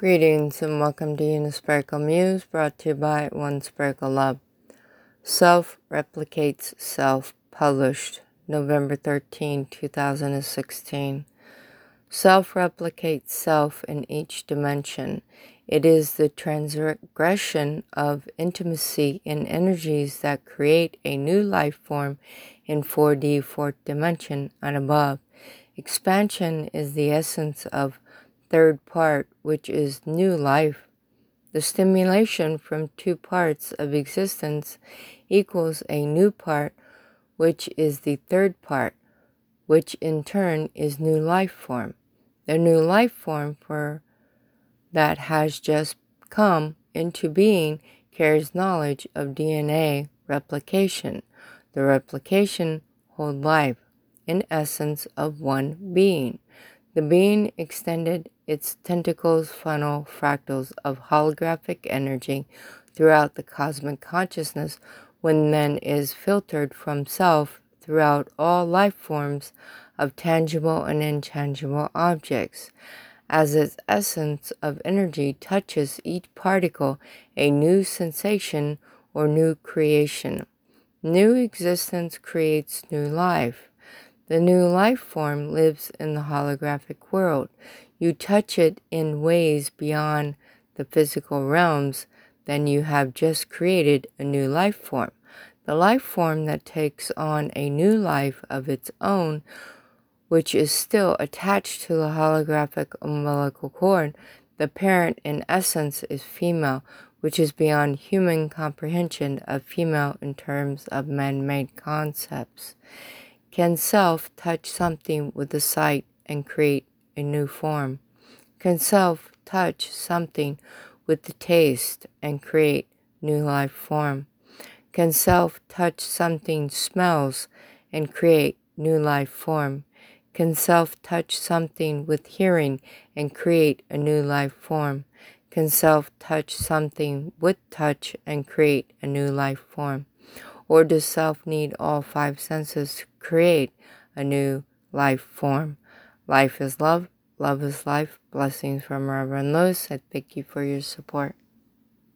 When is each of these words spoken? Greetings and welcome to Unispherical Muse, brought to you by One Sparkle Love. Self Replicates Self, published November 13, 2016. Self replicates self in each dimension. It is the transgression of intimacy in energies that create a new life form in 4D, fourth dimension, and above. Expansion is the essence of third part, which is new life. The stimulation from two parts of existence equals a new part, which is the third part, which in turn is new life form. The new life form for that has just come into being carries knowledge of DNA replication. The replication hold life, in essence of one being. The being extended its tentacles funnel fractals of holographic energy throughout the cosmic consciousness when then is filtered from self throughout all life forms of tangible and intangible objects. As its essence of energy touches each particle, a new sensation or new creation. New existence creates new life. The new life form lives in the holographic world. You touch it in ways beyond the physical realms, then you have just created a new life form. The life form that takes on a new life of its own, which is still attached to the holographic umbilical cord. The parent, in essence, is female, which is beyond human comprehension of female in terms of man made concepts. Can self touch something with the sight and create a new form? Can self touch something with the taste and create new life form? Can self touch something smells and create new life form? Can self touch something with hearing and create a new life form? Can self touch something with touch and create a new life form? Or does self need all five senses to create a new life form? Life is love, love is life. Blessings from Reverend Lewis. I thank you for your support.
Greetings 0.00 0.62
and 0.62 0.80
welcome 0.80 1.14
to 1.18 1.24
Unispherical 1.24 1.98
Muse, 1.98 2.46
brought 2.46 2.78
to 2.78 2.88
you 2.88 2.94
by 2.94 3.28
One 3.32 3.60
Sparkle 3.60 4.08
Love. 4.08 4.38
Self 5.22 5.76
Replicates 5.90 6.72
Self, 6.80 7.34
published 7.50 8.22
November 8.48 8.96
13, 8.96 9.66
2016. 9.66 11.26
Self 12.08 12.54
replicates 12.54 13.28
self 13.28 13.84
in 13.84 14.10
each 14.10 14.46
dimension. 14.46 15.20
It 15.68 15.84
is 15.84 16.14
the 16.14 16.30
transgression 16.30 17.82
of 17.92 18.26
intimacy 18.38 19.20
in 19.26 19.46
energies 19.46 20.20
that 20.20 20.46
create 20.46 20.96
a 21.04 21.18
new 21.18 21.42
life 21.42 21.78
form 21.84 22.18
in 22.64 22.84
4D, 22.84 23.44
fourth 23.44 23.74
dimension, 23.84 24.50
and 24.62 24.78
above. 24.78 25.18
Expansion 25.76 26.70
is 26.72 26.94
the 26.94 27.10
essence 27.10 27.66
of 27.66 28.00
third 28.50 28.84
part, 28.84 29.28
which 29.42 29.68
is 29.70 30.04
new 30.04 30.36
life. 30.36 30.88
The 31.52 31.62
stimulation 31.62 32.58
from 32.58 32.90
two 32.96 33.16
parts 33.16 33.72
of 33.72 33.94
existence 33.94 34.78
equals 35.28 35.82
a 35.88 36.04
new 36.04 36.30
part, 36.30 36.74
which 37.36 37.70
is 37.76 38.00
the 38.00 38.16
third 38.28 38.60
part, 38.60 38.94
which 39.66 39.94
in 40.00 40.22
turn 40.22 40.68
is 40.74 41.00
new 41.00 41.18
life 41.18 41.52
form. 41.52 41.94
The 42.46 42.58
new 42.58 42.80
life 42.80 43.12
form 43.12 43.56
for 43.60 44.02
that 44.92 45.18
has 45.18 45.60
just 45.60 45.96
come 46.28 46.76
into 46.94 47.28
being 47.28 47.80
carries 48.10 48.54
knowledge 48.54 49.06
of 49.14 49.28
DNA 49.28 50.08
replication. 50.26 51.22
The 51.72 51.82
replication 51.82 52.82
hold 53.10 53.42
life, 53.44 53.76
in 54.26 54.44
essence 54.50 55.06
of 55.16 55.40
one 55.40 55.92
being. 55.92 56.38
The 56.94 57.02
being 57.02 57.52
extended 57.56 58.30
its 58.48 58.76
tentacles 58.82 59.50
funnel 59.50 60.08
fractals 60.10 60.72
of 60.84 61.08
holographic 61.10 61.78
energy 61.84 62.46
throughout 62.94 63.36
the 63.36 63.44
cosmic 63.44 64.00
consciousness 64.00 64.80
when 65.20 65.52
then 65.52 65.78
is 65.78 66.12
filtered 66.12 66.74
from 66.74 67.06
self 67.06 67.60
throughout 67.80 68.28
all 68.38 68.66
life 68.66 68.94
forms 68.94 69.52
of 69.98 70.16
tangible 70.16 70.84
and 70.84 71.02
intangible 71.02 71.90
objects. 71.94 72.70
As 73.28 73.54
its 73.54 73.76
essence 73.88 74.52
of 74.60 74.82
energy 74.84 75.34
touches 75.34 76.00
each 76.02 76.34
particle, 76.34 76.98
a 77.36 77.52
new 77.52 77.84
sensation 77.84 78.78
or 79.14 79.28
new 79.28 79.54
creation. 79.54 80.46
New 81.02 81.34
existence 81.34 82.18
creates 82.18 82.82
new 82.90 83.06
life. 83.06 83.69
The 84.30 84.38
new 84.38 84.64
life 84.64 85.00
form 85.00 85.52
lives 85.52 85.90
in 85.98 86.14
the 86.14 86.20
holographic 86.20 86.98
world. 87.10 87.48
You 87.98 88.12
touch 88.12 88.60
it 88.60 88.80
in 88.88 89.22
ways 89.22 89.70
beyond 89.70 90.36
the 90.76 90.84
physical 90.84 91.48
realms, 91.48 92.06
then 92.44 92.68
you 92.68 92.82
have 92.82 93.12
just 93.12 93.50
created 93.50 94.06
a 94.20 94.22
new 94.22 94.46
life 94.46 94.76
form. 94.76 95.10
The 95.64 95.74
life 95.74 96.02
form 96.02 96.46
that 96.46 96.64
takes 96.64 97.10
on 97.16 97.50
a 97.56 97.68
new 97.68 97.96
life 97.96 98.44
of 98.48 98.68
its 98.68 98.92
own, 99.00 99.42
which 100.28 100.54
is 100.54 100.70
still 100.70 101.16
attached 101.18 101.82
to 101.82 101.94
the 101.94 102.10
holographic 102.10 102.94
umbilical 103.02 103.68
cord. 103.68 104.14
The 104.58 104.68
parent, 104.68 105.20
in 105.24 105.44
essence, 105.48 106.04
is 106.04 106.22
female, 106.22 106.84
which 107.20 107.40
is 107.40 107.50
beyond 107.50 107.96
human 107.96 108.48
comprehension 108.48 109.40
of 109.48 109.64
female 109.64 110.18
in 110.20 110.34
terms 110.34 110.86
of 110.86 111.08
man 111.08 111.48
made 111.48 111.74
concepts. 111.74 112.76
Can 113.50 113.76
self 113.76 114.34
touch 114.36 114.70
something 114.70 115.32
with 115.34 115.50
the 115.50 115.60
sight 115.60 116.04
and 116.24 116.46
create 116.46 116.86
a 117.16 117.22
new 117.24 117.48
form? 117.48 117.98
Can 118.60 118.78
self 118.78 119.32
touch 119.44 119.90
something 119.90 120.60
with 121.04 121.24
the 121.24 121.32
taste 121.32 122.06
and 122.22 122.40
create 122.40 122.86
new 123.20 123.42
life 123.42 123.72
form? 123.72 124.28
Can 124.92 125.10
self 125.10 125.60
touch 125.68 126.00
something 126.00 126.70
smells 126.70 127.48
and 127.92 128.14
create 128.14 128.56
new 128.76 129.00
life 129.00 129.30
form? 129.30 129.82
Can 130.32 130.54
self 130.54 131.00
touch 131.02 131.36
something 131.36 132.06
with 132.06 132.28
hearing 132.28 132.80
and 133.16 133.34
create 133.34 133.82
a 133.90 133.98
new 133.98 134.22
life 134.22 134.54
form? 134.60 135.06
Can 135.50 135.68
self 135.68 136.16
touch 136.20 136.54
something 136.54 137.32
with 137.40 137.56
touch 137.68 138.14
and 138.24 138.46
create 138.46 138.92
a 139.02 139.08
new 139.08 139.28
life 139.28 139.64
form? 139.68 140.06
Or 140.68 140.84
does 140.84 141.04
self 141.04 141.44
need 141.44 141.74
all 141.80 142.00
five 142.00 142.38
senses 142.38 142.94
to 142.94 143.06
create 143.20 143.72
a 144.16 144.24
new 144.24 144.64
life 144.92 145.20
form? 145.20 145.76
Life 146.26 146.60
is 146.60 146.80
love, 146.80 147.08
love 147.38 147.62
is 147.62 147.86
life. 147.86 148.18
Blessings 148.32 148.84
from 148.84 149.08
Reverend 149.08 149.52
Lewis. 149.52 149.90
I 149.90 150.00
thank 150.12 150.36
you 150.36 150.44
for 150.44 150.64
your 150.64 150.80
support. 150.80 151.36